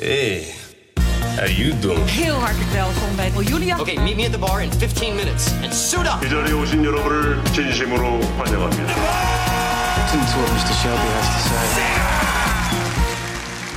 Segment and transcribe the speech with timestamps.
[0.00, 0.54] Hey,
[1.36, 2.08] how you doing?
[2.08, 3.78] Heel hartelijk welkom bij Julia.
[3.78, 6.24] Okay, meet me at the bar in 15 minutes and suit up.
[6.24, 8.94] 이 자리에 오신 여러분을 진심으로 환영합니다.
[9.96, 10.72] Listen to what Mr.
[10.72, 12.23] Shelby has to say.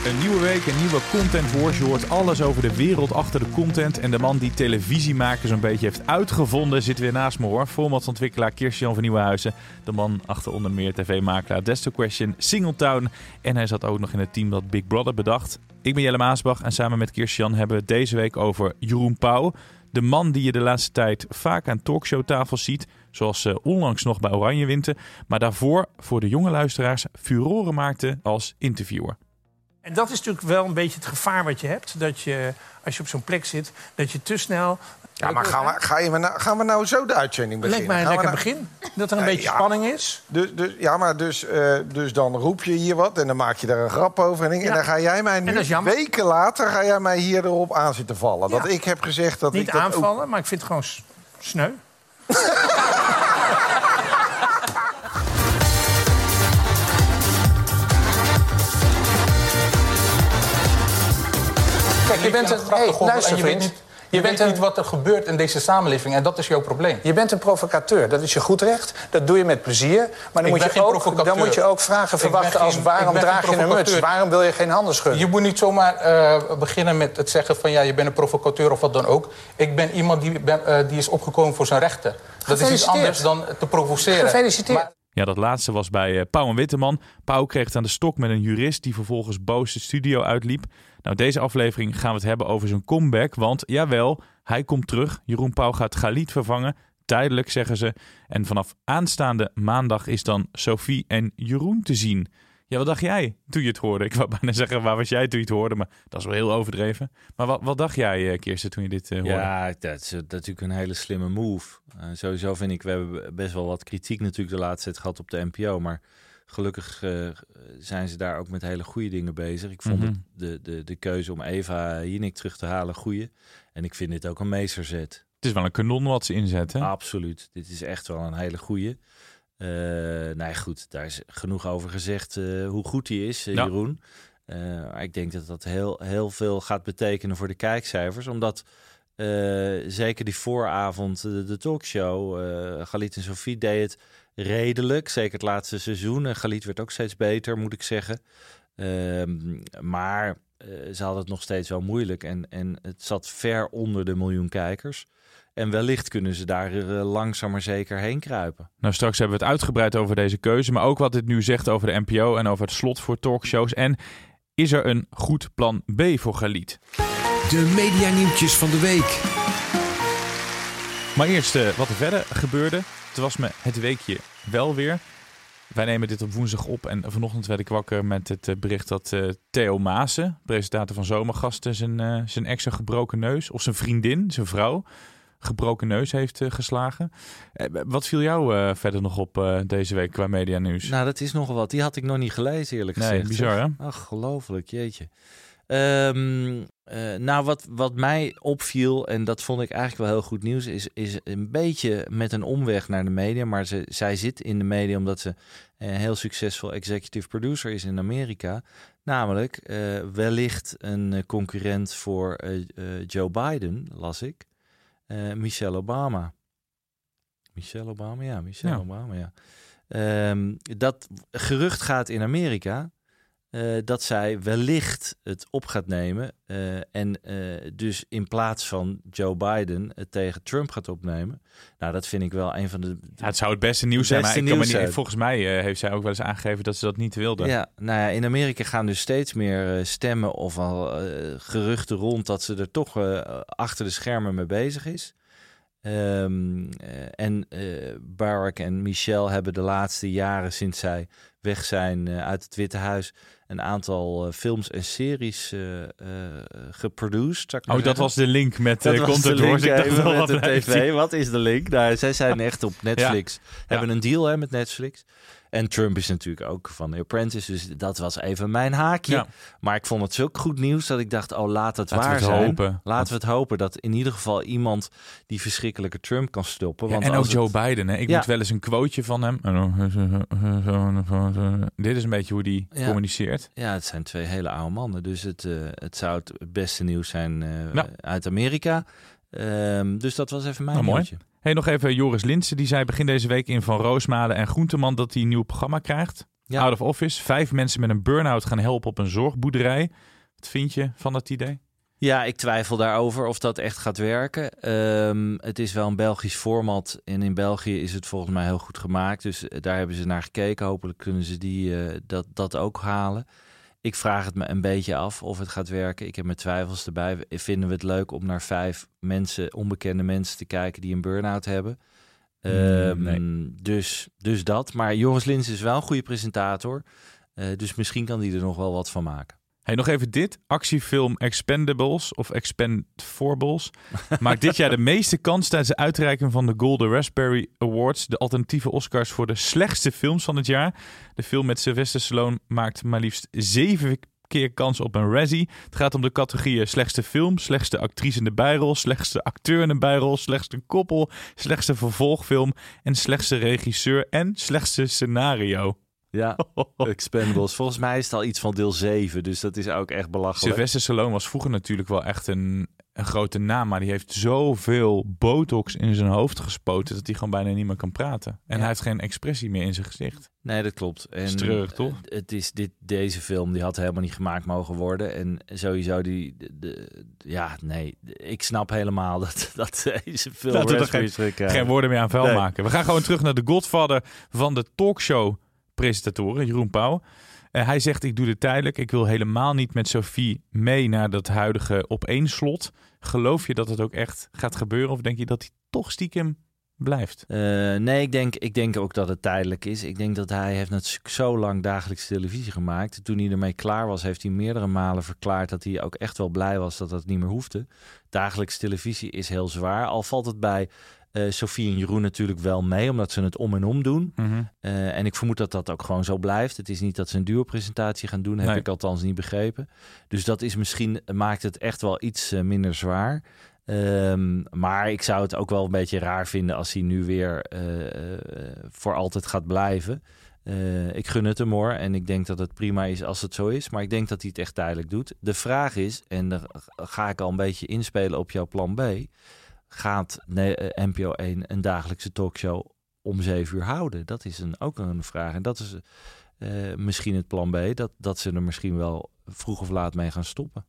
[0.06, 1.78] Een nieuwe week, een nieuwe content wars.
[1.78, 3.98] Je hoort alles over de wereld achter de content.
[3.98, 7.66] En de man die televisiemakers een beetje heeft uitgevonden zit weer naast me hoor.
[7.66, 9.54] Formatsontwikkelaar Kirsten van Nieuwenhuizen.
[9.84, 13.08] De man achter onder meer tv-makelaar Desto Question, Singletown.
[13.40, 15.58] En hij zat ook nog in het team dat Big Brother bedacht.
[15.82, 19.18] Ik ben Jelle Maasbach en samen met Kirsten hebben we het deze week over Jeroen
[19.18, 19.52] Pauw.
[19.90, 22.86] De man die je de laatste tijd vaak aan talkshowtafels ziet.
[23.10, 24.96] Zoals uh, onlangs nog bij Oranje Winter.
[25.26, 29.16] Maar daarvoor voor de jonge luisteraars furoren maakte als interviewer.
[29.88, 32.00] En dat is natuurlijk wel een beetje het gevaar wat je hebt.
[32.00, 32.52] Dat je,
[32.84, 34.78] als je op zo'n plek zit, dat je te snel...
[35.12, 37.86] Ja, maar gaan we, ga je nou, gaan we nou zo de uitzending beginnen?
[37.88, 38.90] Lijkt mij een lekker nou- begin.
[38.94, 39.54] Dat er een Nee, beetje ja.
[39.54, 40.22] spanning is.
[40.26, 43.56] Dus, dus, ja, maar dus, eh, dus dan roep je hier wat en dan maak
[43.56, 44.52] je daar een grap over.
[44.52, 48.16] En, dan ga jij mij nu, weken later, ga jij mij hier erop aan zitten
[48.16, 48.48] vallen.
[48.50, 48.58] Ja.
[48.58, 50.84] Dat ik heb gezegd dat Niet ik dat ook- aanvallen, maar ik vind het gewoon
[51.38, 51.70] sneu.
[62.08, 62.58] Kijk, je bent een...
[62.70, 63.60] Hey, luister, en je weet vriend.
[63.60, 66.14] niet, je Je weet bent een- niet wat er gebeurt in deze samenleving.
[66.14, 66.98] En dat is jouw probleem.
[67.02, 68.94] Je bent een provocateur, dat is je goed recht.
[69.10, 70.08] Dat doe je met plezier.
[70.32, 71.24] Maar dan, moet je, ook, provocateur.
[71.24, 73.98] dan moet je ook vragen verwachten als geen- waarom draag je een muts?
[73.98, 75.20] Waarom wil je geen handen schudden?
[75.20, 77.70] Je moet niet zomaar eh, beginnen met het zeggen van...
[77.70, 79.32] ja, je bent een provocateur of wat dan ook.
[79.56, 82.14] Ik ben iemand die, ben, eh, die is opgekomen voor zijn rechten.
[82.46, 84.24] Dat is iets anders dan te provoceren.
[84.28, 84.78] Gefeliciteerd.
[84.78, 87.00] Maar- Ja, dat laatste was bij eh, Pauw en Witteman.
[87.24, 90.64] Pauw kreeg het aan de stok met een jurist die vervolgens boos de studio uitliep.
[91.02, 93.34] Nou, deze aflevering gaan we het hebben over zijn comeback.
[93.34, 95.20] Want jawel, hij komt terug.
[95.24, 96.76] Jeroen Pauw gaat Galit vervangen.
[97.04, 97.94] Tijdelijk, zeggen ze.
[98.26, 102.28] En vanaf aanstaande maandag is dan Sophie en Jeroen te zien.
[102.68, 104.04] Ja, wat dacht jij toen je het hoorde?
[104.04, 105.74] Ik wou bijna zeggen, waar was jij toen je het hoorde?
[105.74, 107.10] Maar dat is wel heel overdreven.
[107.36, 109.34] Maar wat, wat dacht jij, eh, Kirsten, toen je dit eh, hoorde?
[109.34, 111.78] Ja, dat is, natuurlijk een hele slimme move.
[111.98, 115.18] Eh, sowieso vind ik, we hebben best wel wat kritiek natuurlijk de laatste tijd gehad
[115.18, 115.80] op de NPO.
[115.80, 116.00] Maar
[116.50, 117.28] gelukkig eh,
[117.78, 119.70] zijn ze daar ook met hele goede dingen bezig.
[119.70, 120.12] Ik vond Mhm.
[120.36, 123.30] de, de, de keuze om Eva Jinek terug te halen goede.
[123.72, 125.26] En ik vind dit ook een meesterzet.
[125.36, 126.80] Het is wel een kanon wat ze inzetten.
[126.82, 127.48] Absoluut.
[127.52, 128.98] Dit is echt wel een hele goeie.
[129.56, 133.52] Eh nou ja, goed, daar is genoeg over gezegd eh, hoe goed hij is, Ja.
[133.64, 134.00] Jeroen.
[135.00, 138.26] Ik denk dat dat heel, heel veel gaat betekenen voor de kijkcijfers.
[138.26, 138.64] Omdat
[139.86, 142.36] zeker die vooravond, de, de talkshow,
[142.86, 143.98] Galit en Sofie deed het
[144.42, 145.08] redelijk.
[145.08, 146.26] Zeker het laatste seizoen.
[146.26, 148.20] En Galit werd ook steeds beter, moet ik zeggen.
[148.76, 152.24] Ehm, maar eh, ze hadden het nog steeds wel moeilijk.
[152.24, 155.06] En, en het zat ver onder de miljoen kijkers.
[155.54, 158.70] En wellicht kunnen ze daar eh, langzaam maar zeker heen kruipen.
[158.78, 161.68] Nou, straks hebben we het uitgebreid over deze keuze, maar ook wat dit nu zegt
[161.68, 163.74] over de NPO en over het slot voor talkshows.
[163.74, 163.96] En
[164.54, 166.78] is er een goed plan B voor Galit?
[167.50, 169.20] De medianieuwtjes van de week.
[171.16, 172.80] Maar eerst eh, wat er verder gebeurde.
[173.18, 174.16] Was me het weekje
[174.50, 174.98] wel weer.
[175.74, 178.88] Wij nemen dit op woensdag op en vanochtend werd ik wakker met het eh, bericht
[178.88, 183.62] dat eh, Theo Maassen, presentator van Zomergasten, zijn, eh, zijn ex een gebroken neus, of
[183.62, 184.84] zijn vriendin, zijn vrouw,
[185.38, 187.12] gebroken neus heeft geslagen.
[187.86, 190.88] Wat viel jou verder nog op deze week qua media nieuws?
[190.88, 191.70] Nou, dat is nogal wat.
[191.70, 193.28] Die had ik nog niet gelezen, eerlijk Nee, gezegd.
[193.28, 193.66] bizar, zeg.
[193.78, 193.84] hè?
[193.86, 195.08] Ach, gelooflijk, jeetje.
[195.68, 200.42] Ehm, eh, nou, wat, wat mij opviel, en dat vond ik eigenlijk wel heel goed
[200.42, 203.44] nieuws, is, is een beetje met een omweg naar de media.
[203.44, 205.34] Maar ze, zij zit in de media omdat ze
[205.78, 208.62] een heel succesvol executive producer is in Amerika.
[209.02, 212.38] Namelijk eh, wellicht een eh, concurrent voor
[213.06, 214.46] Joe Biden, las ik.
[215.34, 216.34] Michelle Obama.
[217.52, 218.80] Michelle Obama, ja, Michelle Ja.
[218.80, 219.32] Obama, ja.
[219.88, 222.90] Ehm, dat gerucht gaat in Amerika
[223.50, 229.00] eh, dat zij wellicht het op gaat nemen eh, en eh, dus in plaats van
[229.10, 231.42] Joe Biden het tegen Trump gaat opnemen.
[231.78, 232.98] Nou, dat vind ik wel een van de.
[233.14, 235.92] Ja, het zou het beste nieuws zijn, maar ik kan niet, volgens mij heeft zij
[235.92, 237.46] ook wel eens aangegeven dat ze dat niet wilde.
[237.46, 241.00] Ja, nou ja, in Amerika gaan dus steeds meer stemmen of al
[241.38, 242.96] geruchten rond dat ze er toch
[243.46, 245.14] achter de schermen mee bezig is.
[245.80, 251.08] Ehm, eh, en eh, Barack en Michelle hebben de laatste jaren sinds zij
[251.40, 253.14] weg zijn uit het Witte Huis
[253.48, 255.60] een aantal eh, films en series eh,
[256.70, 257.66] geproduced.
[257.68, 259.60] Oh, dat was de link met Dat uh, was de link.
[259.64, 260.92] Ik dacht wel, met wat de tv.
[260.92, 261.68] Wat is de link?
[261.68, 263.40] Nou, zij zijn echt op Netflix.
[263.66, 265.04] Hebben een deal hè, met Netflix.
[265.50, 267.52] En Trump is natuurlijk ook van The Apprentice.
[267.52, 269.12] Dus dat was even mijn haakje.
[269.14, 269.26] Ja.
[269.60, 271.32] Maar ik vond het zo goed nieuws dat ik dacht...
[271.32, 272.44] oh, laat het Laten we waar het zijn.
[272.46, 272.80] hopen.
[272.84, 274.88] Laten we het hopen dat in ieder geval iemand...
[275.26, 276.86] die verschrikkelijke Trump kan stoppen.
[276.88, 277.88] Ja, Want en ook Joe het- Biden.
[277.88, 277.96] Hè?
[277.96, 278.16] Ik Ja.
[278.16, 279.40] moet wel eens een quoteje van hem.
[281.76, 283.50] Dit is een beetje hoe die communiceert.
[283.54, 285.02] Ja, het zijn twee hele oude mannen.
[285.02, 288.84] Dus het, eh, het zou het beste nieuws zijn eh, uit Amerika.
[289.30, 291.08] Ehm, dus dat was even mijn Nou, mooi.
[291.40, 292.56] Hey, nog even Joris Linsen.
[292.56, 295.78] Die zei begin deze week in Van Roosmalen en Groenteman dat hij een nieuw programma
[295.78, 296.26] krijgt.
[296.44, 296.62] Ja.
[296.62, 297.22] Out of Office.
[297.22, 299.90] Vijf mensen met een burn-out gaan helpen op een zorgboerderij.
[300.36, 301.60] Wat vind je van dat idee?
[301.96, 304.50] Ja, ik twijfel daarover of dat echt gaat werken.
[304.50, 308.58] Ehm, het is wel een Belgisch format en in België is het volgens mij heel
[308.58, 309.22] goed gemaakt.
[309.22, 310.66] Dus eh, daar hebben ze naar gekeken.
[310.66, 313.26] Hopelijk kunnen ze die, eh, dat, dat ook halen.
[313.80, 316.06] Ik vraag het me een beetje af of het gaat werken.
[316.06, 317.24] Ik heb mijn twijfels erbij.
[317.28, 321.44] Vinden we het leuk om naar vijf mensen, onbekende mensen te kijken die een burn-out
[321.44, 321.78] hebben?
[322.40, 323.54] Ehm, nee.
[323.62, 324.72] dus, dus dat.
[324.72, 326.82] Maar Joris Lins is wel een goede presentator.
[327.34, 329.37] Eh, dus misschien kan die er nog wel wat van maken.
[329.68, 330.38] Hey, nog even dit.
[330.46, 333.70] Actiefilm Expendables of Expendables
[334.20, 338.16] maakt dit jaar de meeste kans tijdens de uitreiking van de Golden Raspberry Awards, de
[338.16, 340.74] alternatieve Oscars voor de slechtste films van het jaar.
[341.14, 345.48] De film met Sylvester Stallone maakt maar liefst zeven keer kans op een Razzie.
[345.64, 349.68] Het gaat om de categorieën slechtste film, slechtste actrice in de bijrol, slechtste acteur in
[349.68, 355.76] de bijrol, slechtste koppel, slechtste vervolgfilm en slechtste regisseur en slechtste scenario.
[356.10, 356.38] Ja,
[356.76, 357.54] Expendables.
[357.54, 360.54] Volgens mij is het al iets van deel 7, dus dat is ook echt belachelijk.
[360.54, 365.04] Sylvester Stallone was vroeger natuurlijk wel echt een, een grote naam, maar die heeft zoveel
[365.18, 368.32] botox in zijn hoofd gespoten dat hij gewoon bijna niet meer kan praten.
[368.32, 368.58] En Ja.
[368.58, 370.30] hij heeft geen expressie meer in zijn gezicht.
[370.42, 371.04] Nee, dat klopt.
[371.04, 371.36] En,
[371.74, 371.94] toch?
[372.02, 375.14] Het is dit, deze film die had helemaal niet gemaakt mogen worden.
[375.14, 380.74] En sowieso die, de, de- ja, nee, ik snap helemaal dat, dat deze film Laten
[380.78, 382.34] we er geen, geen woorden meer aan vuil Nee.
[382.34, 382.64] maken.
[382.64, 384.64] We gaan gewoon terug naar de godvader van de
[385.78, 387.02] talkshow-presentatoren, Jeroen Pauw.
[387.50, 388.78] Eh, hij zegt, ik doe dit tijdelijk.
[388.78, 392.72] Ik wil helemaal niet met Sophie mee naar dat huidige opeenslot.
[393.00, 394.90] Geloof je dat het ook echt gaat gebeuren?
[394.90, 396.36] Of denk je dat hij toch stiekem
[396.76, 397.24] blijft?
[397.28, 397.38] Eh,
[397.76, 399.84] nee, ik denk, ik denk ook dat het tijdelijk is.
[399.84, 403.04] Ik denk dat hij heeft natuurlijk zo lang dagelijkse televisie gemaakt.
[403.04, 406.28] Toen hij ermee klaar was, heeft hij meerdere malen verklaard dat hij ook echt wel
[406.28, 407.66] blij was dat dat niet meer hoefde.
[408.08, 409.86] Dagelijkse televisie is heel zwaar.
[409.86, 410.68] Al valt het bij
[411.12, 414.12] eh Sofie en Jeroen natuurlijk wel mee, omdat ze het om en om doen.
[414.14, 414.42] Mhm.
[414.60, 416.56] Eh, en ik vermoed dat dat ook gewoon zo blijft.
[416.56, 418.56] Het is niet dat ze een duo-presentatie gaan doen, heb Nee.
[418.56, 419.68] ik althans niet begrepen.
[420.08, 423.22] Dus dat is misschien, maakt het echt wel iets eh, minder zwaar.
[423.64, 427.44] Ehm, maar ik zou het ook wel een beetje raar vinden als hij nu weer
[428.70, 430.02] voor altijd gaat blijven.
[430.92, 431.70] Ik gun het hem hoor.
[431.72, 433.70] En ik denk dat het prima is als het zo is.
[433.70, 435.14] Maar ik denk dat hij het echt tijdelijk doet.
[435.20, 436.42] De vraag is, en daar
[436.76, 438.80] ga ik al een beetje inspelen op jouw plan B.
[439.68, 442.66] Gaat ne- eh, NPO 1 een dagelijkse talkshow
[443.02, 444.06] om zeven uur houden?
[444.06, 445.34] Dat is een, ook een vraag.
[445.34, 445.76] En dat is
[446.38, 447.76] eh, misschien het plan B.
[447.76, 450.64] Dat, dat ze er misschien wel vroeg of laat mee gaan stoppen.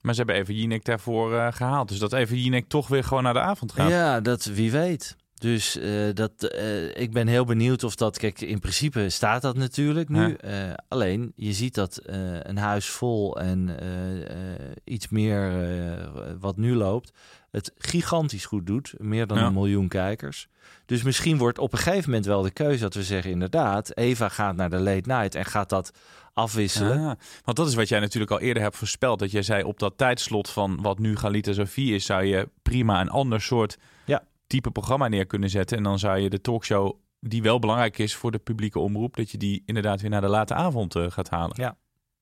[0.00, 1.88] Maar ze hebben even Jinek daarvoor eh, gehaald.
[1.88, 3.90] Dus dat even Jinek toch weer gewoon naar de avond gaat.
[3.90, 5.16] Ja, dat wie weet.
[5.34, 5.78] Dus
[6.14, 6.54] dat,
[6.94, 8.18] ik ben heel benieuwd of dat...
[8.18, 10.36] Kijk, in principe staat dat natuurlijk nu.
[10.40, 10.78] Ja.
[10.88, 12.00] Alleen, je ziet dat
[12.42, 13.76] een huis vol en
[14.84, 15.52] iets meer
[16.40, 17.12] wat nu loopt...
[17.50, 18.94] het gigantisch goed doet.
[18.98, 19.46] Meer dan Ja.
[19.46, 20.48] een miljoen kijkers.
[20.86, 23.30] Dus misschien wordt op een gegeven moment wel de keuze dat we zeggen...
[23.30, 25.90] inderdaad, Eva gaat naar de late night en gaat dat
[26.32, 26.98] afwisselen.
[26.98, 27.12] Ah,
[27.44, 29.18] want dat is wat jij natuurlijk al eerder hebt voorspeld.
[29.18, 33.00] Dat jij zei op dat tijdslot van wat nu Galita Sofie is, zou je prima
[33.00, 34.22] een ander soort Ja.
[34.46, 35.76] type programma neer kunnen zetten.
[35.76, 39.30] En dan zou je de talkshow, die wel belangrijk is voor de publieke omroep, dat
[39.30, 41.56] je die inderdaad weer naar de late avond eh, gaat halen.
[41.60, 41.76] Ja.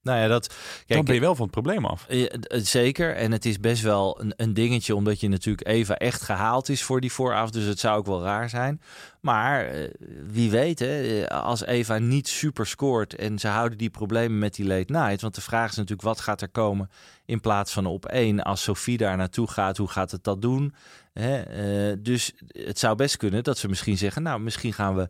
[0.06, 0.54] Nou ja, dat...
[0.86, 2.06] dan ben je wel van het probleem af.
[2.06, 3.14] Eh, zeker.
[3.16, 6.82] En het is best wel een, een dingetje, omdat je natuurlijk Eva echt gehaald is
[6.82, 7.52] voor die vooravond.
[7.52, 8.80] Dus het zou ook wel raar zijn.
[9.20, 9.90] Maar eh,
[10.26, 14.54] wie weet, hè, eh, als Eva niet super scoort en ze houden die problemen met
[14.54, 15.20] die late night.
[15.20, 16.90] Want de vraag is natuurlijk, wat gaat er komen
[17.24, 18.42] in plaats van op één?
[18.42, 20.74] Als Sophie daar naartoe gaat, hoe gaat het dat doen?
[21.12, 22.02] Hè?
[22.02, 25.08] dus het zou best kunnen dat ze misschien zeggen, nou, misschien gaan we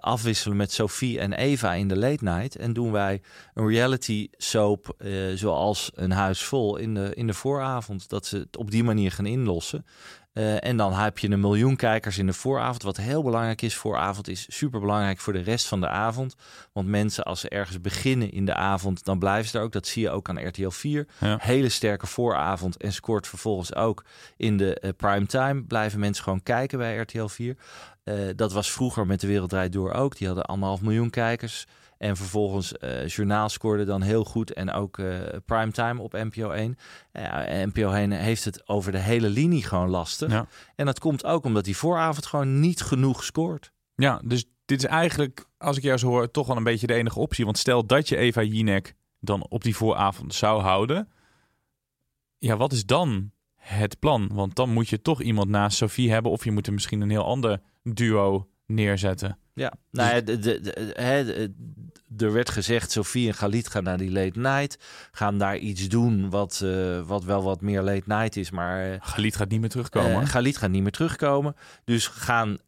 [0.00, 2.56] afwisselen met Sophie en Eva in de late night.
[2.56, 3.22] En doen wij
[3.54, 8.08] een reality soap eh, zoals een huis vol in de, in de vooravond.
[8.08, 9.86] Dat ze het op die manier gaan inlossen.
[10.32, 12.82] Eh, en dan heb je een miljoen kijkers in de vooravond.
[12.82, 16.34] Wat heel belangrijk is, vooravond is super belangrijk voor de rest van de avond.
[16.72, 19.72] Want mensen, als ze ergens beginnen in de avond, dan blijven ze er ook.
[19.72, 21.06] Dat zie je ook aan RTL 4.
[21.20, 21.38] Ja.
[21.40, 24.04] Hele sterke vooravond en scoort vervolgens ook
[24.36, 25.62] in de eh, prime time.
[25.62, 27.56] Blijven mensen gewoon kijken bij RTL 4.
[28.04, 30.16] Eh, dat was vroeger met De Wereld Draait Door ook.
[30.16, 31.66] Die hadden anderhalf miljoen kijkers.
[32.02, 34.52] En vervolgens uh, journaal scoorde dan heel goed.
[34.52, 36.76] En ook uh, primetime op NPO 1.
[37.12, 40.30] Ja, NPO 1 heeft het over de hele linie gewoon lastig.
[40.30, 40.46] Ja.
[40.74, 43.72] En dat komt ook omdat die vooravond gewoon niet genoeg scoort.
[43.94, 46.94] Ja, dus dit is eigenlijk, als ik jou zo hoor, toch wel een beetje de
[46.94, 47.44] enige optie.
[47.44, 51.08] Want stel dat je Eva Jinek dan op die vooravond zou houden.
[52.38, 54.30] Ja, wat is dan het plan?
[54.32, 56.32] Want dan moet je toch iemand naast Sophie hebben.
[56.32, 59.38] Of je moet er misschien een heel ander duo neerzetten.
[59.54, 61.52] Ja, nou ja, de, de, de, de,
[62.26, 64.78] er werd gezegd, Sofie en Galit gaan naar die late night.
[65.12, 68.50] Gaan daar iets doen wat, uh, wat wel wat meer late night is.
[68.50, 70.22] Maar uh, Galit gaat niet meer terugkomen.
[70.22, 71.56] Uh, Galit gaat niet meer terugkomen.
[71.84, 72.58] Dus gaan,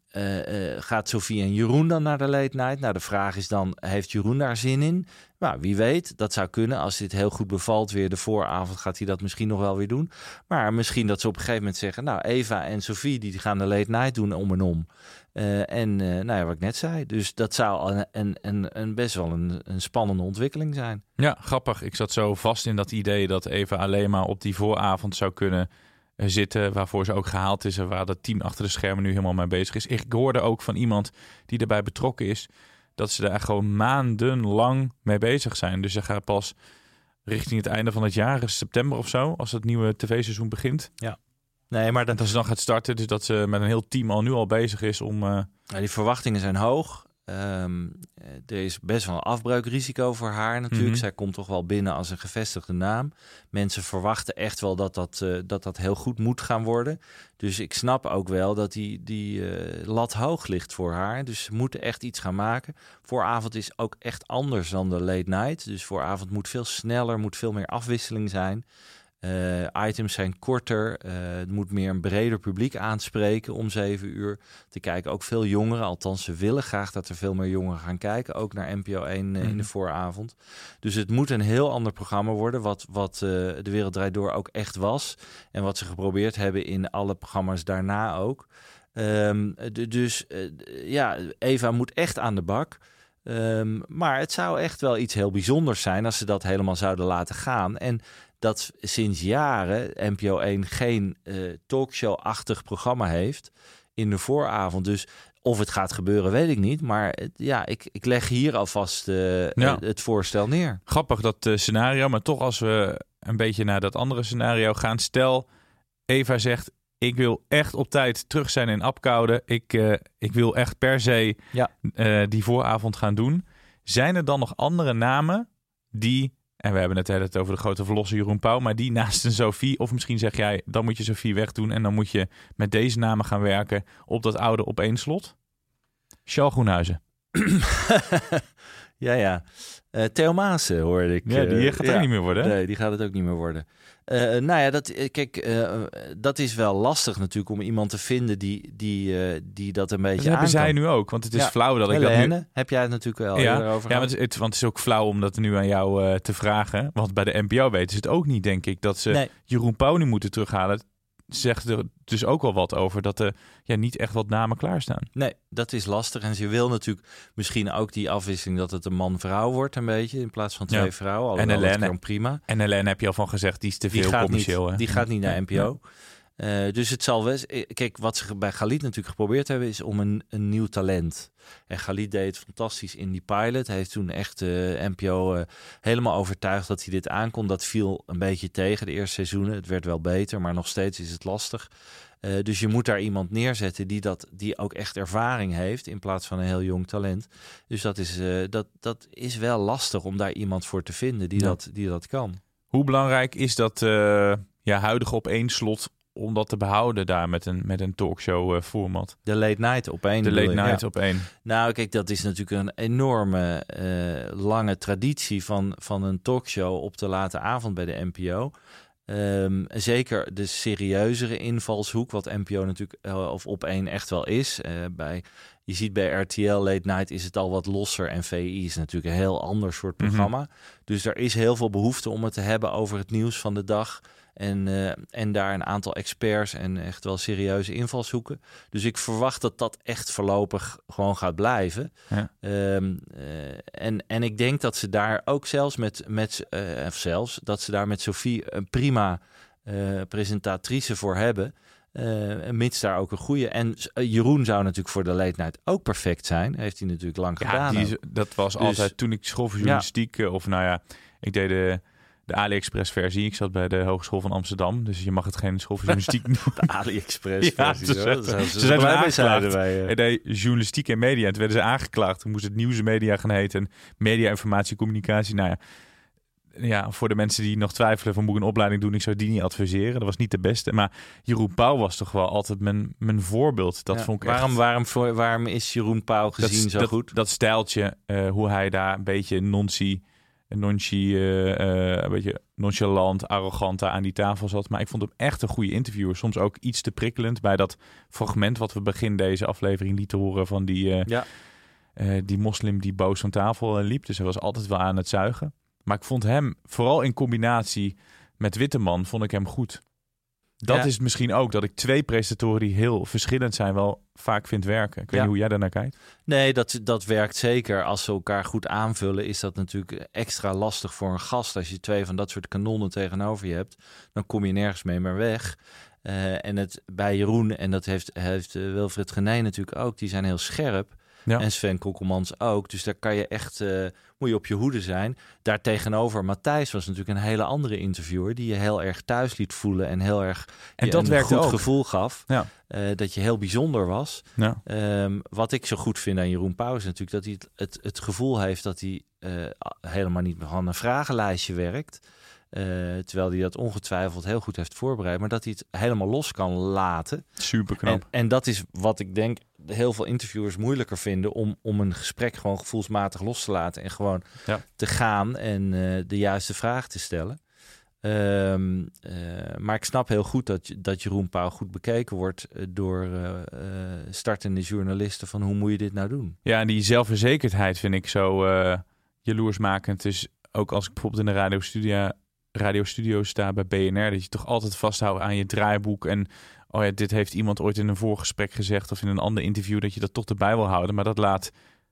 [0.79, 2.57] gaat Sofie en Jeroen dan naar de late?
[2.79, 5.07] Nou, de vraag is dan, heeft Jeroen daar zin in?
[5.39, 6.77] Nou, wie weet, dat zou kunnen.
[6.77, 9.87] Als dit heel goed bevalt weer de vooravond, gaat hij dat misschien nog wel weer
[9.87, 10.11] doen.
[10.47, 12.03] Maar misschien dat ze op een gegeven moment zeggen...
[12.03, 14.87] nou, Eva en Sofie die gaan de late doen om en om.
[15.33, 17.05] Uh, en nou ja, wat ik net zei.
[17.05, 21.03] Dus dat zou een, een, een, best wel een, een, spannende ontwikkeling zijn.
[21.15, 21.81] Ja, grappig.
[21.81, 25.33] Ik zat zo vast in dat idee dat Eva alleen maar op die vooravond zou
[25.33, 25.69] kunnen
[26.15, 26.73] zitten.
[26.73, 29.47] Waarvoor ze ook gehaald is en waar dat team achter de schermen nu helemaal mee
[29.47, 29.85] bezig is.
[29.85, 31.11] Ik hoorde ook van iemand
[31.45, 32.47] die erbij betrokken is
[32.95, 35.81] dat ze daar gewoon maandenlang mee bezig zijn.
[35.81, 36.53] Dus ze gaan pas
[37.23, 40.91] richting het einde van het jaar, september of zo, als het nieuwe tv-seizoen begint.
[40.95, 41.17] Ja.
[41.67, 42.19] Nee, maar dat...
[42.19, 44.45] als ze dan gaat starten, dus dat ze met een heel team al nu al
[44.45, 45.23] bezig is om...
[45.23, 45.39] Uh...
[45.63, 47.05] Ja, die verwachtingen zijn hoog.
[47.29, 47.99] Um,
[48.45, 50.89] er is best wel een afbreukrisico voor haar natuurlijk.
[50.89, 50.99] Mhm.
[50.99, 53.11] Zij komt toch wel binnen als een gevestigde naam.
[53.49, 56.99] Mensen verwachten echt wel dat dat, uh, dat, dat heel goed moet gaan worden.
[57.37, 61.23] Dus ik snap ook wel dat die, die uh, lat hoog ligt voor haar.
[61.23, 62.75] Dus ze moeten echt iets gaan maken.
[63.01, 65.65] Vooravond is ook echt anders dan de late night.
[65.65, 68.65] Dus vooravond moet veel sneller, moet veel meer afwisseling zijn.
[69.25, 70.99] Uh, items zijn korter.
[71.05, 74.39] Uh, het moet meer een breder publiek aanspreken om zeven uur.
[74.69, 75.85] Te kijken ook veel jongeren.
[75.85, 78.33] Althans, ze willen graag dat er veel meer jongeren gaan kijken.
[78.33, 79.63] Ook naar NPO 1 uh, in de Mhm.
[79.63, 80.35] vooravond.
[80.79, 82.61] Dus het moet een heel ander programma worden.
[82.61, 85.17] Wat, wat De Wereld Draait Door ook echt was.
[85.51, 88.47] En wat ze geprobeerd hebben in alle programma's daarna ook.
[88.93, 89.55] Um,
[89.89, 90.25] dus
[90.83, 92.77] ja, Eva moet echt aan de bak.
[93.23, 97.05] Um, maar het zou echt wel iets heel bijzonders zijn als ze dat helemaal zouden
[97.05, 97.77] laten gaan.
[97.77, 97.99] En
[98.45, 103.51] dat sinds jaren NPO 1 geen uh, talkshow-achtig programma heeft
[103.93, 104.85] in de vooravond.
[104.85, 105.07] Dus
[105.41, 106.81] of het gaat gebeuren, weet ik niet.
[106.81, 109.77] Maar ja, ik, ik leg hier alvast uh, ja.
[109.79, 110.79] het voorstel neer.
[110.83, 114.99] Grappig dat uh, scenario, maar toch als we een beetje naar dat andere scenario gaan.
[114.99, 115.47] Stel,
[116.05, 119.41] Eva zegt, ik wil echt op tijd terug zijn in Apkoude.
[119.45, 121.69] Ik, uh, ik wil echt per se ja.
[122.25, 123.45] die vooravond gaan doen.
[123.83, 125.49] Zijn er dan nog andere namen
[125.89, 126.33] die,
[126.65, 129.31] en we hebben het net over de grote verlosser Jeroen Pauw, maar die naast een
[129.31, 132.71] Sophie, of misschien zeg jij, dan moet je Sophie wegdoen en dan moet je met
[132.71, 135.35] deze namen gaan werken op dat oude op één slot?
[136.23, 137.01] Charles Groenhuizen.
[138.97, 139.43] ja, ja.
[139.91, 141.23] Uh, Theo Maassen hoorde ik.
[141.25, 142.47] Ja, die gaat uh, er niet meer worden.
[142.47, 143.67] Nee, die gaat het ook niet meer worden.
[144.11, 145.83] Uh, nou ja, dat, kijk, uh,
[146.17, 150.01] dat is wel lastig natuurlijk om iemand te vinden die, die, uh, die dat een
[150.01, 151.49] beetje dat hebben zij nu ook, want het is ja.
[151.49, 152.45] flauw dat ik dat nu...
[152.53, 154.79] heb jij het natuurlijk wel ja, over Ja, want het, het, want het is ook
[154.79, 156.89] flauw om dat nu aan jou te vragen.
[156.93, 158.81] Want bij de NPO weten ze het ook niet, denk ik.
[158.81, 159.29] Dat ze nee.
[159.45, 160.81] Jeroen Pauw nu moeten terughalen
[161.27, 165.01] zegt er dus ook wel wat over dat er ja, niet echt wat namen klaarstaan.
[165.11, 166.21] Nee, dat is lastig.
[166.21, 170.19] En ze wil natuurlijk misschien ook die afwisseling dat het een man-vrouw wordt een beetje
[170.19, 170.91] in plaats van twee ja.
[170.91, 171.39] vrouwen.
[171.39, 172.41] En Helene, prima.
[172.45, 174.61] En Helene heb je al van gezegd, die is te veel commercieel.
[174.61, 174.77] Niet, hè?
[174.77, 175.79] die gaat niet naar NPO.
[175.83, 175.89] Ja.
[176.37, 177.37] Uh, dus het zal wel.
[177.73, 181.31] Kijk, wat ze bij Galit natuurlijk geprobeerd hebben, is om een, een nieuw talent.
[181.67, 183.67] En Galit deed het fantastisch in die pilot.
[183.67, 185.41] Hij heeft toen echt de uh, NPO uh,
[185.81, 187.47] helemaal overtuigd dat hij dit aankon.
[187.47, 189.55] Dat viel een beetje tegen de eerste seizoenen.
[189.55, 191.71] Het werd wel beter, maar nog steeds is het lastig.
[192.21, 195.99] Uh, dus je moet daar iemand neerzetten die, dat, die ook echt ervaring heeft in
[195.99, 197.27] plaats van een heel jong talent.
[197.67, 201.29] Dus dat is, uh, dat, dat is wel lastig om daar iemand voor te vinden
[201.29, 201.45] die, Ja.
[201.45, 202.35] dat, die dat kan.
[202.67, 207.29] Hoe belangrijk is dat uh, ja, huidige op één slot om dat te behouden daar
[207.29, 209.17] met een, met een talkshow uh, format?
[209.23, 210.23] De late night op één.
[210.23, 210.87] De late night Ja.
[210.87, 211.21] op één.
[211.41, 216.97] Nou, kijk, dat is natuurlijk een enorme uh, lange traditie van, van een talkshow op
[216.97, 218.51] de late avond bij de NPO.
[219.05, 224.59] Um, zeker de serieuzere invalshoek, wat NPO natuurlijk uh, of op één echt wel is.
[224.65, 225.23] Uh, bij,
[225.63, 229.13] je ziet bij RTL Late Night is het al wat losser en VI is natuurlijk
[229.13, 230.39] een heel ander soort programma.
[230.39, 230.47] Mhm.
[230.83, 233.63] Dus er is heel veel behoefte om het te hebben over het nieuws van de
[233.63, 234.01] dag.
[234.35, 238.41] En, uh, en daar een aantal experts en echt wel serieuze invalshoeken.
[238.69, 241.93] Dus ik verwacht dat dat echt voorlopig gewoon gaat blijven.
[242.09, 242.29] Ja.
[242.75, 243.23] Um, uh,
[243.71, 247.61] en, en ik denk dat ze daar ook zelfs met, met uh, of zelfs dat
[247.61, 249.19] ze daar met Sophie een prima
[250.07, 251.55] presentatrice voor hebben.
[251.93, 253.47] Uh, mits daar ook een goede.
[253.49, 256.55] En Jeroen zou natuurlijk voor de late night ook perfect zijn.
[256.59, 257.75] Heeft hij natuurlijk lang Ja, gedaan.
[257.75, 260.81] die is- dat was Dus- altijd toen ik school voor journalistiek, eh, of nou ja,
[261.19, 261.81] ik deed de,
[262.25, 263.25] de AliExpress versie.
[263.25, 266.27] Ik zat bij de Hogeschool van Amsterdam, dus je mag het geen school voor journalistiek
[266.43, 266.53] noemen.
[266.55, 268.03] De AliExpress Ja, versie, ze.
[268.03, 269.53] Dat zijn, ze ze zijn aangeklaagd.
[269.55, 269.95] eh.
[269.95, 271.25] Deed journalistiek en media.
[271.25, 272.19] En toen werden ze aangeklaagd.
[272.19, 273.59] Toen moest het nieuwsmedia gaan heten.
[273.59, 275.35] En media, informatie, communicatie.
[275.35, 275.57] Nou ja,
[276.57, 279.15] ja, voor de mensen die nog twijfelen van moet ik een opleiding doen, ik zou
[279.15, 279.93] die niet adviseren.
[279.93, 280.73] Dat was niet de beste.
[280.73, 280.91] Maar
[281.23, 283.83] Jeroen Pauw was toch wel altijd mijn, mijn voorbeeld.
[283.85, 284.03] Dat Ja.
[284.03, 284.57] vond ik waarom, echt...
[284.57, 287.15] waarom, voor- waarom is Jeroen Pauw gezien dat, zo dat, goed?
[287.15, 290.01] Dat stijltje, eh, hoe hij daar een beetje nonci,
[290.55, 291.59] nonchi, eh,
[291.95, 294.69] eh, een beetje nonchalant, arrogant aan die tafel zat.
[294.69, 296.15] Maar ik vond hem echt een goede interviewer.
[296.15, 297.77] Soms ook iets te prikkelend bij dat
[298.09, 301.25] fragment wat we begin deze aflevering lieten horen van die, eh, Ja.
[302.25, 304.05] die moslim die boos van tafel liep.
[304.05, 305.53] Dus hij was altijd wel aan het zuigen.
[305.83, 307.95] Maar ik vond hem, vooral in combinatie
[308.37, 309.81] met Witteman, vond ik hem goed.
[310.57, 310.83] Dat Ja.
[310.83, 315.01] is misschien ook dat ik twee presentatoren die heel verschillend zijn wel vaak vind werken.
[315.01, 315.19] Ik weet Ja.
[315.19, 315.97] niet hoe jij daarnaar kijkt.
[316.23, 317.83] Nee, dat, dat werkt zeker.
[317.83, 321.55] Als ze elkaar goed aanvullen, is dat natuurlijk extra lastig voor een gast.
[321.55, 323.75] Als je twee van dat soort kanonnen tegenover je hebt,
[324.13, 325.57] dan kom je nergens mee meer weg.
[326.01, 330.09] Eh, en het bij Jeroen, en dat heeft, heeft eh, Wilfred Gené natuurlijk ook, die
[330.09, 330.93] zijn heel scherp.
[331.25, 331.39] Ja.
[331.39, 332.69] En Sven Kokkelmans ook.
[332.69, 333.85] Dus daar kan je echt, eh,
[334.17, 335.17] moet je op je hoede zijn.
[335.41, 338.35] Daartegenover, Matthijs was natuurlijk een hele andere interviewer.
[338.35, 341.49] Die je heel erg thuis liet voelen en heel erg En dat een goed ook.
[341.49, 342.23] gevoel gaf.
[342.27, 342.45] Ja.
[342.67, 344.23] Eh, dat je heel bijzonder was.
[344.35, 344.61] Ja.
[344.63, 347.79] Ehm, wat ik zo goed vind aan Jeroen Pauw is natuurlijk dat hij het, het,
[347.81, 349.31] het gevoel heeft dat hij eh,
[349.81, 352.07] helemaal niet van een vragenlijstje werkt.
[352.55, 352.63] Eh,
[352.97, 355.19] terwijl hij dat ongetwijfeld heel goed heeft voorbereid.
[355.19, 357.25] Maar dat hij het helemaal los kan laten.
[357.33, 358.01] Super knap.
[358.01, 361.31] En, en dat is wat ik denk heel veel interviewers moeilijker vinden.
[361.33, 363.83] Om, om een gesprek gewoon gevoelsmatig los te laten.
[363.83, 364.61] En gewoon Ja.
[364.75, 367.39] te gaan en eh, de juiste vraag te stellen.
[367.99, 369.11] Ehm, eh,
[369.57, 373.07] maar ik snap heel goed dat, dat Jeroen Pauw goed bekeken wordt door
[374.09, 376.37] startende journalisten van hoe moet je dit nou doen?
[376.41, 378.45] Ja, en die zelfverzekerdheid vind ik zo
[379.21, 380.01] jaloersmakend.
[380.01, 382.09] Dus ook als ik bijvoorbeeld in de radiostudio,
[382.55, 386.05] radiostudio sta bij BNR, dat je toch altijd vasthoudt aan je draaiboek.
[386.05, 386.27] En
[386.67, 389.81] oh ja, dit heeft iemand ooit in een voorgesprek gezegd of in een ander interview,
[389.81, 390.95] dat je dat toch erbij wil houden.
[390.95, 391.51] Maar dat laat,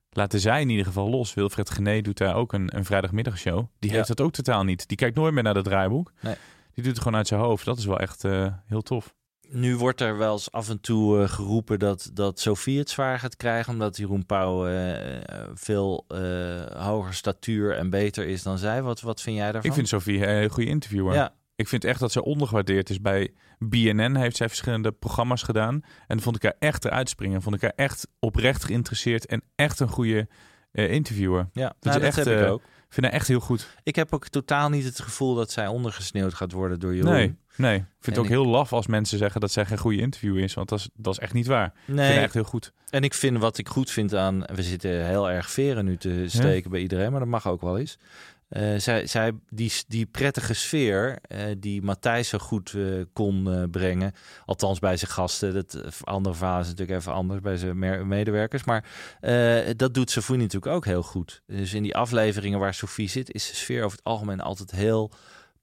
[0.09, 1.33] laten zij in ieder geval los.
[1.33, 3.65] Wilfred Gené doet daar ook een, een vrijdagmiddagshow.
[3.79, 3.95] Die Ja.
[3.95, 4.87] heeft dat ook totaal niet.
[4.87, 6.11] Die kijkt nooit meer naar dat draaiboek.
[6.21, 6.35] Nee.
[6.73, 7.65] Die doet het gewoon uit zijn hoofd.
[7.65, 9.13] Dat is wel echt eh, heel tof.
[9.55, 13.19] Nu wordt er wel eens af en toe eh, geroepen dat, dat Sofie het zwaar
[13.19, 13.73] gaat krijgen.
[13.73, 16.05] Omdat Jeroen Pauw eh, eh, veel
[16.77, 18.81] hoger statuur en beter is dan zij.
[18.81, 19.69] Wat, wat vind jij daarvan?
[19.69, 21.13] Ik vind Sophie een hele goede interviewer.
[21.13, 21.33] Ja.
[21.55, 23.01] Ik vind echt dat ze ondergewaardeerd is.
[23.01, 25.81] Bij BNN heeft zij verschillende programma's gedaan.
[26.07, 27.41] En vond ik haar echt eruit springen.
[27.41, 29.25] Vond ik haar echt oprecht geïnteresseerd.
[29.25, 30.27] En echt een goede
[30.71, 31.49] interviewer.
[31.51, 32.61] Ja, Dat nou, is dat echt, heb ik ook.
[32.61, 33.67] Ik vind haar echt heel goed.
[33.83, 37.11] Ik heb ook totaal niet het gevoel dat zij ondergesneeuwd gaat worden door Jeroen.
[37.11, 37.75] Nee, nee.
[37.77, 40.43] Ik vind het ook ik- heel laf als mensen zeggen dat zij geen goede interviewer
[40.43, 40.53] is.
[40.53, 41.65] Want dat is, dat is echt niet waar.
[41.65, 42.17] Ik vind Nee.
[42.19, 42.71] echt heel goed.
[42.89, 44.43] En ik vind wat ik goed vind aan...
[44.53, 47.77] We zitten heel erg veren nu te steken bij iedereen, maar dat mag ook wel
[47.77, 47.97] eens.
[48.49, 54.13] Eh, zij, zij, die, die prettige sfeer eh, die Matthijs zo goed eh, kon brengen,
[54.45, 58.85] althans bij zijn gasten, dat andere is natuurlijk even anders bij zijn medewerkers, maar
[59.75, 61.41] dat doet Sofie natuurlijk ook heel goed.
[61.47, 65.11] Dus in die afleveringen waar Sofie zit, is de sfeer over het algemeen altijd heel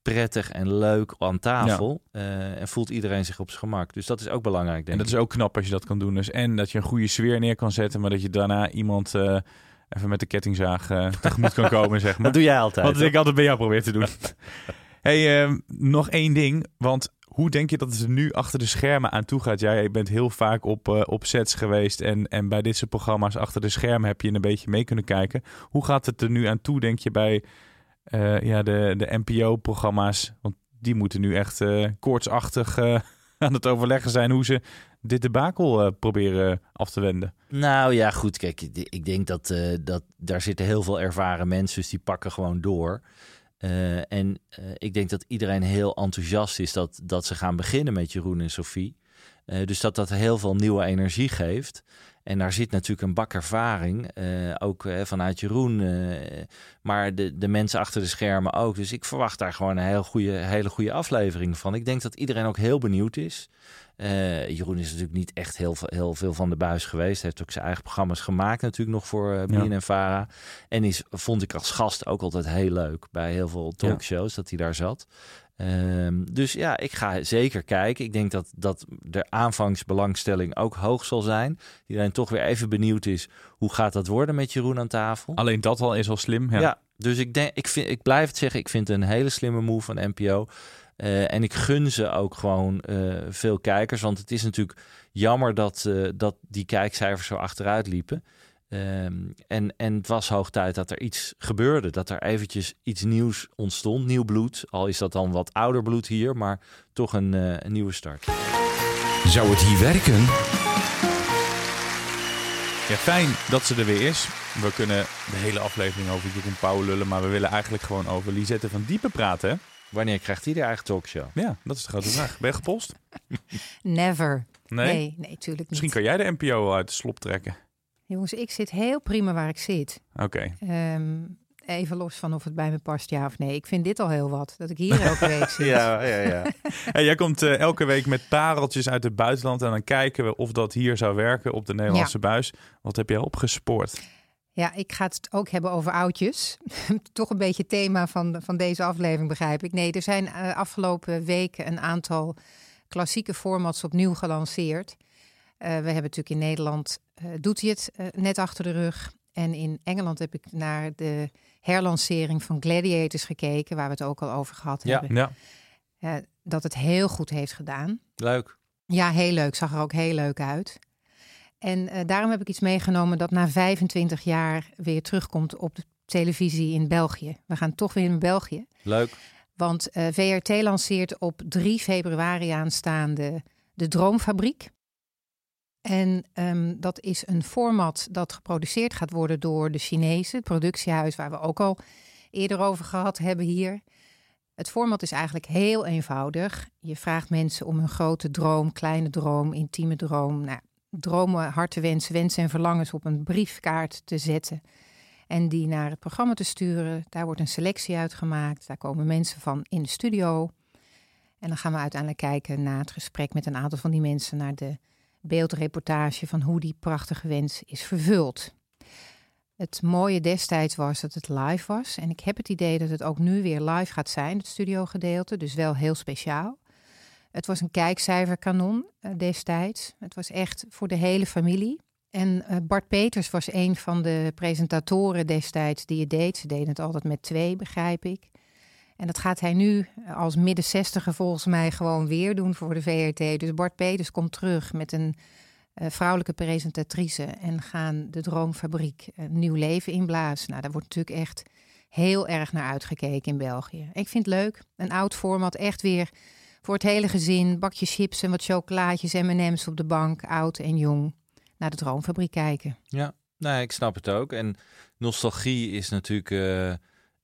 [0.01, 3.93] prettig en leuk aan tafel Eh, en voelt iedereen zich op zijn gemak.
[3.93, 5.13] Dus dat is ook belangrijk, denk En dat ik.
[5.13, 6.15] is ook knap als je dat kan doen.
[6.15, 8.01] Dus en dat je een goede sfeer neer kan zetten.
[8.01, 9.37] Maar dat je daarna iemand eh,
[9.89, 12.23] even met de kettingzaag eh, tegemoet kan komen, zeg maar.
[12.23, 12.85] Dat doe jij altijd.
[12.85, 14.07] Wat ik altijd bij jou probeer te doen.
[15.01, 16.65] hey, ehm, nog één ding.
[16.77, 19.59] Want hoe denk je dat het er nu achter de schermen aan toe gaat?
[19.59, 22.01] Jij bent heel vaak op, op sets geweest.
[22.01, 25.05] En, en bij dit soort programma's achter de schermen heb je een beetje mee kunnen
[25.05, 25.43] kijken.
[25.61, 27.43] Hoe gaat het er nu aan toe, denk je, bij
[28.11, 30.33] eh, ja, de, de NPO-programma's?
[30.41, 32.99] Want die moeten nu echt eh, koortsachtig eh,
[33.37, 34.61] aan het overleggen zijn hoe ze
[35.01, 37.33] dit debakel proberen af te wenden.
[37.49, 38.37] Nou ja, goed.
[38.37, 42.61] Kijk, ik- denk dat, dat daar zitten heel veel ervaren mensen, dus die pakken gewoon
[42.61, 43.01] door.
[44.07, 44.39] En
[44.77, 48.49] ik denk dat iedereen heel enthousiast is dat, dat ze gaan beginnen met Jeroen en
[48.51, 48.95] Sophie.
[49.51, 51.83] Eh, dus dat dat heel veel nieuwe energie geeft.
[52.23, 54.25] En daar zit natuurlijk een bak ervaring, eh,
[54.59, 55.81] ook eh, vanuit Jeroen.
[56.81, 58.75] maar de, de mensen achter de schermen ook.
[58.75, 61.75] Dus ik verwacht daar gewoon een heel goede, hele goede aflevering van.
[61.75, 63.49] Ik denk dat iedereen ook heel benieuwd is.
[64.47, 67.21] Jeroen is natuurlijk niet echt heel, veel- heel veel van de buis geweest.
[67.21, 69.69] Hij heeft ook zijn eigen programma's gemaakt natuurlijk nog voor Ja.
[69.69, 70.27] en Vara.
[70.69, 74.49] En is, vond ik als gast ook altijd heel leuk bij heel veel talkshows dat
[74.49, 75.07] hij daar zat.
[75.61, 78.05] Ehm, dus ja, ik ga zeker kijken.
[78.05, 81.59] Ik denk dat, dat de aanvangsbelangstelling ook hoog zal zijn.
[81.87, 85.35] Iedereen toch weer even benieuwd is, hoe gaat dat worden met Jeroen aan tafel?
[85.35, 86.51] Alleen dat al is al slim.
[86.51, 86.59] Ja.
[86.59, 89.29] Ja, dus ik, denk, ik, vind, ik blijf het zeggen, ik vind het een hele
[89.29, 90.47] slimme move van NPO.
[90.95, 94.01] Eh, en ik gun ze ook gewoon eh, veel kijkers.
[94.01, 94.79] Want het is natuurlijk
[95.11, 98.23] jammer dat, eh, dat die kijkcijfers zo achteruit liepen.
[98.71, 99.13] Ehm,
[99.47, 101.89] en, en het was hoog tijd dat er iets gebeurde.
[101.89, 104.05] Dat er eventjes iets nieuws ontstond.
[104.05, 104.63] Nieuw bloed.
[104.69, 106.37] Al is dat dan wat ouder bloed hier.
[106.37, 106.59] Maar
[106.93, 108.25] toch een, eh, een nieuwe start.
[109.25, 110.19] Zou het hier werken?
[112.89, 114.27] Ja, fijn dat ze er weer is.
[114.61, 118.31] We kunnen de hele aflevering over Jeroen Pauw lullen, maar we willen eigenlijk gewoon over
[118.31, 119.59] Lisette van Diepen praten.
[119.89, 121.25] Wanneer krijgt hij de eigen talkshow?
[121.33, 122.39] Ja, dat is de grote vraag.
[122.39, 122.93] Ben je gepost?
[123.81, 124.45] Never.
[124.67, 124.85] Nee?
[124.85, 125.69] Nee, nee, tuurlijk niet.
[125.69, 127.55] Misschien kan jij de NPO uit de slop trekken.
[128.11, 130.01] Jongens, ik zit heel prima waar ik zit.
[130.15, 130.53] Oké.
[130.59, 131.19] Ehm,
[131.65, 133.55] even los van of het bij me past, ja of nee.
[133.55, 135.65] Ik vind dit al heel wat, dat ik hier elke week zit.
[135.65, 136.43] Ja, ja, ja.
[136.85, 140.35] Hey, jij komt eh, elke week met pareltjes uit het buitenland en dan kijken we
[140.35, 142.53] of dat hier zou werken op de Nederlandse buis.
[142.81, 144.01] Wat heb jij opgespoord?
[144.51, 146.57] Ja, ik ga het ook hebben over oudjes.
[147.13, 149.71] Toch een beetje thema van, van deze aflevering, begrijp ik.
[149.71, 152.35] Nee, er zijn eh, afgelopen weken een aantal
[152.87, 154.95] klassieke formats opnieuw gelanceerd.
[155.57, 156.99] Eh, we hebben natuurlijk in Nederland,
[157.39, 159.13] doet hij het eh, net achter de rug.
[159.31, 161.29] En in Engeland heb ik naar de
[161.59, 164.99] herlancering van Gladiators gekeken, waar we het ook al over gehad Ja.
[164.99, 165.17] hebben.
[165.17, 165.31] Ja.
[165.99, 167.99] Eh, dat het heel goed heeft gedaan.
[168.15, 168.57] Leuk.
[168.85, 169.55] Ja, heel leuk.
[169.55, 170.79] Zag er ook heel leuk uit.
[171.59, 175.83] En eh, daarom heb ik iets meegenomen dat na 25 jaar weer terugkomt op de
[176.05, 177.37] televisie in België.
[177.45, 178.65] We gaan toch weer in België.
[178.81, 179.15] Leuk.
[179.55, 184.69] Want eh, VRT lanceert op 3 februari aanstaande de Droomfabriek.
[185.81, 191.15] En ehm, dat is een format dat geproduceerd gaat worden door de Chinezen, het productiehuis
[191.15, 191.77] waar we ook al
[192.31, 193.81] eerder over gehad hebben hier.
[194.55, 196.69] Het format is eigenlijk heel eenvoudig.
[196.79, 202.43] Je vraagt mensen om hun grote droom, kleine droom, intieme droom, nou, dromen, hartenwensen, wensen
[202.43, 204.61] en verlangens op een briefkaart te zetten.
[205.27, 207.03] En die naar het programma te sturen.
[207.09, 208.67] Daar wordt een selectie uitgemaakt.
[208.67, 210.49] Daar komen mensen van in de studio.
[211.39, 214.37] En dan gaan we uiteindelijk kijken naar het gesprek met een aantal van die mensen.
[214.37, 214.77] Naar de
[215.21, 218.53] beeldreportage van hoe die prachtige wens is vervuld.
[219.55, 221.97] Het mooie destijds was dat het live was.
[221.97, 225.37] En ik heb het idee dat het ook nu weer live gaat zijn, het studiogedeelte.
[225.37, 226.57] Dus wel heel speciaal.
[227.31, 229.93] Het was een kijkcijferkanon eh, destijds.
[229.99, 231.79] Het was echt voor de hele familie.
[232.09, 236.37] En eh, Bart Peters was een van de presentatoren destijds die het deed.
[236.37, 238.29] Ze deden het altijd met twee, begrijp ik.
[239.01, 242.73] En dat gaat hij nu eh, als midden zestiger volgens mij gewoon weer doen voor
[242.73, 243.39] de VRT.
[243.39, 245.15] Dus Bart Peters komt terug met een
[245.73, 250.49] eh, vrouwelijke presentatrice en gaan de Droomfabriek een nieuw leven inblazen.
[250.49, 251.43] Nou, daar wordt natuurlijk echt
[251.89, 253.89] heel erg naar uitgekeken in België.
[253.93, 254.61] Ik vind het leuk.
[254.75, 256.09] Een oud format, echt weer
[256.61, 257.59] voor het hele gezin.
[257.59, 261.15] Bakje chips en wat chocolaatjes, M&M's op de bank, oud en jong.
[261.57, 262.77] Naar de Droomfabriek kijken.
[262.83, 264.33] Ja, nee, ik snap het ook.
[264.33, 264.55] En
[264.97, 266.73] nostalgie is natuurlijk eh,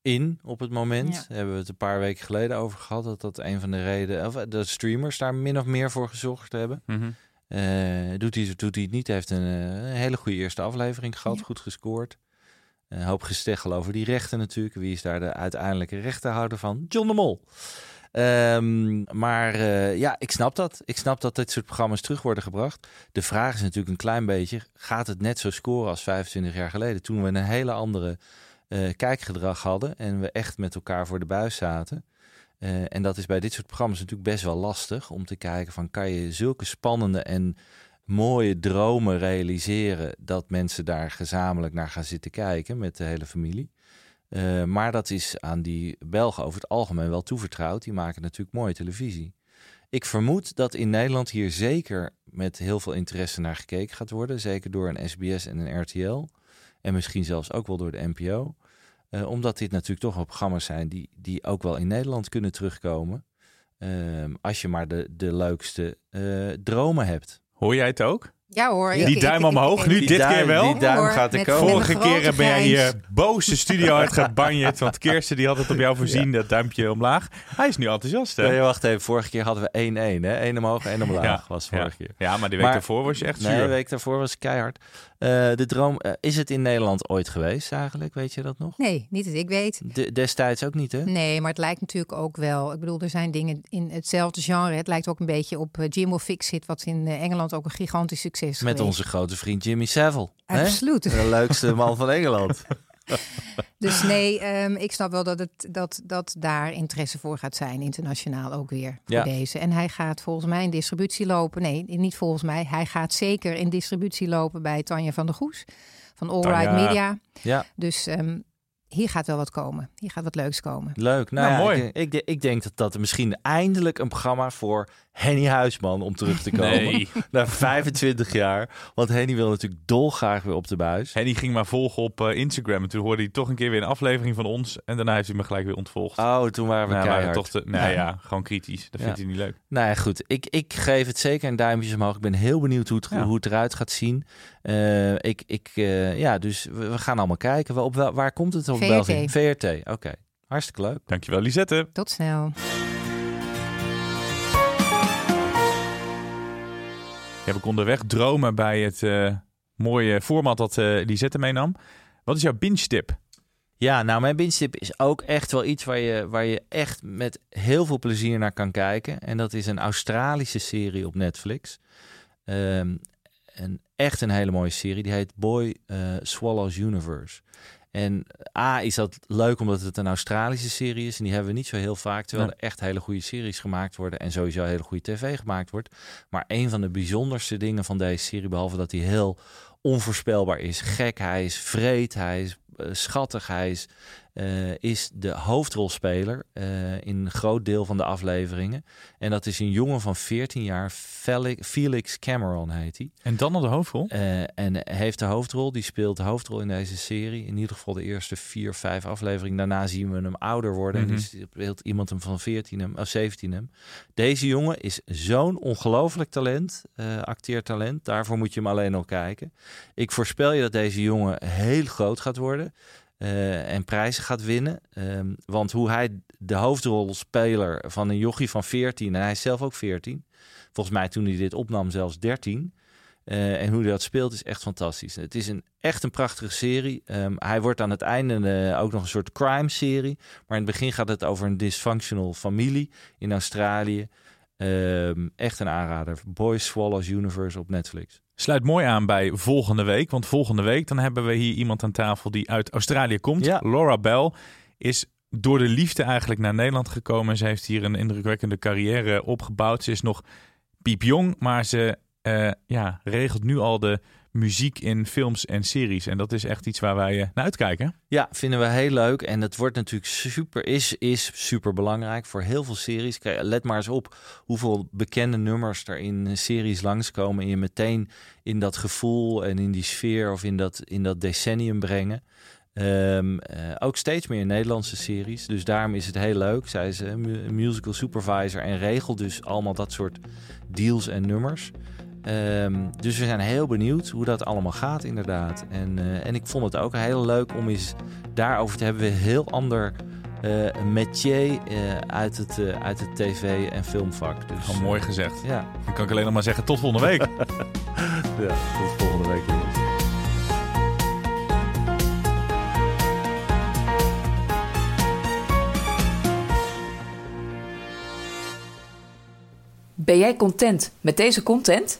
[0.07, 1.13] in op het moment.
[1.29, 1.35] Ja.
[1.35, 3.03] Hebben we het een paar weken geleden over gehad.
[3.03, 6.09] Dat dat een van de redenen, of eh, de streamers daar min of meer voor
[6.09, 6.81] gezorgd hebben.
[6.85, 7.09] Mhm.
[7.47, 7.59] Eh,
[8.17, 11.19] doet, hij, het- doet hij het niet, heeft een, eh, een hele goede eerste aflevering
[11.19, 11.43] gehad, Ja.
[11.43, 12.17] goed gescoord.
[12.89, 14.75] Een hoop gesteggel over die rechten natuurlijk.
[14.75, 16.85] Wie is daar de uiteindelijke rechtenhouder van?
[16.87, 17.41] John de Mol.
[18.11, 20.81] Ehm, maar eh, ja, ik snap dat.
[20.85, 22.87] Ik snap dat dit soort programma's terug worden gebracht.
[23.11, 26.69] De vraag is natuurlijk een klein beetje: gaat het net zo scoren als 25 jaar
[26.69, 27.01] geleden?
[27.01, 28.17] Toen we een hele andere
[28.67, 32.05] eh, kijkgedrag hadden en we echt met elkaar voor de buis zaten.
[32.59, 35.73] Eh, en dat is bij dit soort programma's natuurlijk best wel lastig om te kijken
[35.73, 37.57] van kan je zulke spannende en
[38.03, 43.71] mooie dromen realiseren dat mensen daar gezamenlijk naar gaan zitten kijken met de hele familie.
[44.29, 47.83] Eh, maar dat is aan die Belgen over het algemeen wel toevertrouwd.
[47.83, 49.33] Die maken natuurlijk mooie televisie.
[49.89, 54.39] Ik vermoed dat in Nederland hier zeker met heel veel interesse naar gekeken gaat worden.
[54.39, 56.27] Zeker door een SBS en een RTL.
[56.87, 58.55] En misschien zelfs ook wel door de NPO.
[59.09, 62.51] Eh, omdat dit natuurlijk toch wel programma's zijn die, die ook wel in Nederland kunnen
[62.51, 63.25] terugkomen.
[63.77, 67.41] Ehm, als je maar de, de leukste eh, dromen hebt.
[67.53, 68.31] Hoor jij het ook?
[68.49, 68.93] Ja hoor.
[68.93, 70.71] Die ik- duim ik- omhoog, ik- nu Die dit duim- keer wel.
[70.71, 71.69] die duim Hoor, gaat er komen.
[71.69, 74.79] Vorige keer ben je boos de studio uit gebanjeerd.
[74.87, 77.27] Want Kirsten die had het op jou voorzien, dat duimpje omlaag.
[77.55, 78.47] Hij is nu enthousiast, hè?
[78.47, 79.01] Nee, wacht even.
[79.01, 80.23] Vorige keer hadden we 1-1.
[80.23, 80.45] hè?
[80.45, 81.95] Eén omhoog, één omlaag was vorige ja.
[81.97, 82.11] keer.
[82.17, 83.61] Ja, maar de week daarvoor was je echt Nee, zuur.
[83.61, 84.79] de week daarvoor was het keihard.
[85.17, 88.13] Eh, de droom, eh, is het in Nederland ooit geweest eigenlijk?
[88.13, 88.77] Weet je dat nog?
[88.77, 89.81] Nee, niet dat ik weet.
[89.83, 91.03] De- destijds ook niet, hè?
[91.03, 92.73] Nee, maar het lijkt natuurlijk ook wel.
[92.73, 94.75] Ik bedoel, er zijn dingen in hetzelfde genre.
[94.75, 98.19] Het lijkt ook een beetje op eh, Jimbo Fix-It, wat in Engeland ook een gigantisch
[98.21, 98.79] succes is Met geweest.
[98.79, 100.29] onze grote vriend Jimmy Savile.
[100.45, 100.61] hè?
[100.61, 101.03] Absoluut.
[101.03, 102.61] De leukste man van Engeland.
[103.77, 107.81] Dus nee, ehm, ik snap wel dat, het, dat, dat daar interesse voor gaat zijn,
[107.81, 109.23] internationaal ook weer voor Ja.
[109.23, 109.59] deze.
[109.59, 111.61] En hij gaat volgens mij in distributie lopen.
[111.61, 112.65] Nee, niet volgens mij.
[112.69, 115.65] Hij gaat zeker in distributie lopen bij Tanja van der Goes
[116.15, 116.59] van All Tanja.
[116.59, 117.19] Right Media.
[117.41, 117.65] Ja.
[117.75, 118.39] Dus ehm,
[118.87, 119.89] hier gaat wel wat komen.
[119.95, 120.91] Hier gaat wat leuks komen.
[120.95, 121.31] Leuk.
[121.31, 121.89] Nou, Nou, ja, mooi.
[121.93, 126.41] Ik, ik, ik denk dat dat misschien eindelijk een programma voor Henny Huisman om terug
[126.41, 126.69] te komen.
[126.83, 127.07] Nee.
[127.31, 128.69] Na 25 jaar.
[128.95, 131.13] Want Henny wil natuurlijk dolgraag weer op de buis.
[131.13, 132.83] En die ging maar volgen op eh, Instagram.
[132.83, 134.77] En toen hoorde hij toch een keer weer een aflevering van ons.
[134.85, 136.17] En daarna heeft hij me gelijk weer ontvolgd.
[136.17, 137.33] Oh, toen waren we Nou, keihard.
[137.33, 138.17] toch te, nou ja.
[138.21, 138.89] gewoon kritisch.
[138.89, 139.05] Dat Ja.
[139.05, 139.55] vindt hij niet leuk.
[139.69, 140.23] Nou ja, goed.
[140.27, 142.15] Ik, ik geef het zeker een duimpje omhoog.
[142.15, 143.23] Ik ben heel benieuwd hoe het, Ja.
[143.23, 144.23] hoe het eruit gaat zien.
[144.61, 147.75] Eh, ik, ik, eh, ja, dus we, we gaan allemaal kijken.
[147.75, 148.87] Wel- Op, wel- waar komt het op VRT.
[148.87, 149.29] België?
[149.29, 150.11] VRT, oké.
[150.47, 150.99] Hartstikke leuk.
[151.05, 151.89] Dankjewel, Lisette.
[151.93, 152.51] Tot snel.
[157.47, 159.35] Ja, we konden wegdromen bij het eh,
[159.75, 161.75] mooie format dat eh Lisette meenam.
[162.23, 163.17] Wat is jouw binge tip?
[163.77, 167.39] Ja, nou, mijn binge-tip is ook echt wel iets waar je, waar je echt met
[167.49, 169.19] heel veel plezier naar kan kijken.
[169.19, 171.79] En dat is een Australische serie op Netflix.
[172.45, 172.95] Ehm,
[173.55, 175.03] een, echt een hele mooie serie.
[175.03, 177.41] Die heet Boy eh, Swallows Universe.
[177.91, 178.25] En
[178.57, 181.17] A is dat leuk omdat het een Australische serie is.
[181.17, 182.25] En die hebben we niet zo heel vaak.
[182.25, 182.57] Terwijl Nee.
[182.59, 184.19] er echt hele goede series gemaakt worden.
[184.19, 185.95] En sowieso hele goede tv gemaakt wordt.
[186.29, 189.37] Maar een van de bijzonderste dingen van deze serie, behalve dat hij heel
[189.81, 193.87] onvoorspelbaar is, gek, hij is vreed, hij is eh, schattig, hij is,
[194.37, 198.85] eh, is de hoofdrolspeler eh, in een groot deel van de afleveringen.
[199.19, 200.89] En dat is een jongen van 14 jaar,
[201.61, 203.11] Felix, Cameron heet hij.
[203.21, 204.07] En dan nog de hoofdrol?
[204.07, 207.45] Eh, en heeft de hoofdrol, die speelt de hoofdrol in deze serie.
[207.45, 209.57] In ieder geval de eerste vier, vijf afleveringen.
[209.57, 211.01] Daarna zien we hem ouder worden.
[211.01, 211.09] Mhm.
[211.09, 213.69] En dus speelt iemand hem van 14 hem, of 17 hem.
[214.13, 216.83] Deze jongen is zo'n ongelooflijk talent,
[217.21, 218.05] acteertalent.
[218.05, 219.53] Daarvoor moet je hem alleen nog kijken.
[219.93, 222.73] Ik voorspel je dat deze jongen heel groot gaat worden.
[223.17, 224.79] Eh, en prijzen gaat winnen.
[224.89, 229.61] Ehm, want hoe hij de hoofdrolspeler van een jochie van 14, en hij is zelf
[229.61, 230.25] ook 14,
[230.71, 232.73] volgens mij toen hij dit opnam zelfs 13,
[233.27, 235.15] eh, en hoe hij dat speelt is echt fantastisch.
[235.15, 237.01] Het is een, echt een prachtige serie.
[237.05, 240.17] Ehm, hij wordt aan het einde eh, ook nog een soort crime-serie.
[240.47, 244.07] Maar in het begin gaat het over een dysfunctional familie in Australië.
[244.57, 246.19] Ehm, echt een aanrader.
[246.27, 248.21] Boys Swallows Universe op Netflix.
[248.39, 250.11] Sluit mooi aan bij volgende week.
[250.11, 253.45] Want volgende week dan hebben we hier iemand aan tafel die uit Australië komt.
[253.45, 253.59] Ja.
[253.63, 254.31] Laura Bell
[254.77, 257.37] is door de liefde eigenlijk naar Nederland gekomen.
[257.37, 259.83] Ze heeft hier een indrukwekkende carrière opgebouwd.
[259.83, 260.21] Ze is nog
[260.81, 263.99] piepjong, maar ze eh, ja, regelt nu al de
[264.37, 266.07] muziek in films en series.
[266.07, 267.95] En dat is echt iets waar wij eh, naar uitkijken.
[268.07, 269.21] Ja, vinden we heel leuk.
[269.21, 273.19] En het wordt natuurlijk super, is, is super belangrijk voor heel veel series.
[273.23, 277.43] Let maar eens op hoeveel bekende nummers er in series langskomen.
[277.43, 278.09] En je meteen
[278.43, 282.23] in dat gevoel en in die sfeer of in dat, in dat decennium brengen.
[282.73, 285.47] Ehm, eh, ook steeds meer Nederlandse series.
[285.47, 286.67] Dus daarom is het heel leuk.
[286.67, 287.01] Zij is
[287.49, 290.17] musical supervisor en regelt dus allemaal dat soort
[290.67, 291.71] deals en nummers.
[292.27, 295.65] Ehm, dus we zijn heel benieuwd hoe dat allemaal gaat, inderdaad.
[295.69, 297.93] En, eh, en ik vond het ook heel leuk om eens
[298.33, 299.01] daarover te hebben.
[299.01, 299.93] We een heel ander
[300.41, 304.47] eh métier eh, uit, het, eh, uit het tv- en filmvak.
[304.47, 305.41] Dus, Gewoon mooi gezegd.
[305.45, 305.65] Ja.
[305.85, 307.21] Dan kan ik alleen nog maar zeggen tot volgende week.
[308.41, 309.77] ja, tot volgende week, jongens.
[319.95, 321.99] Ben jij content met deze content?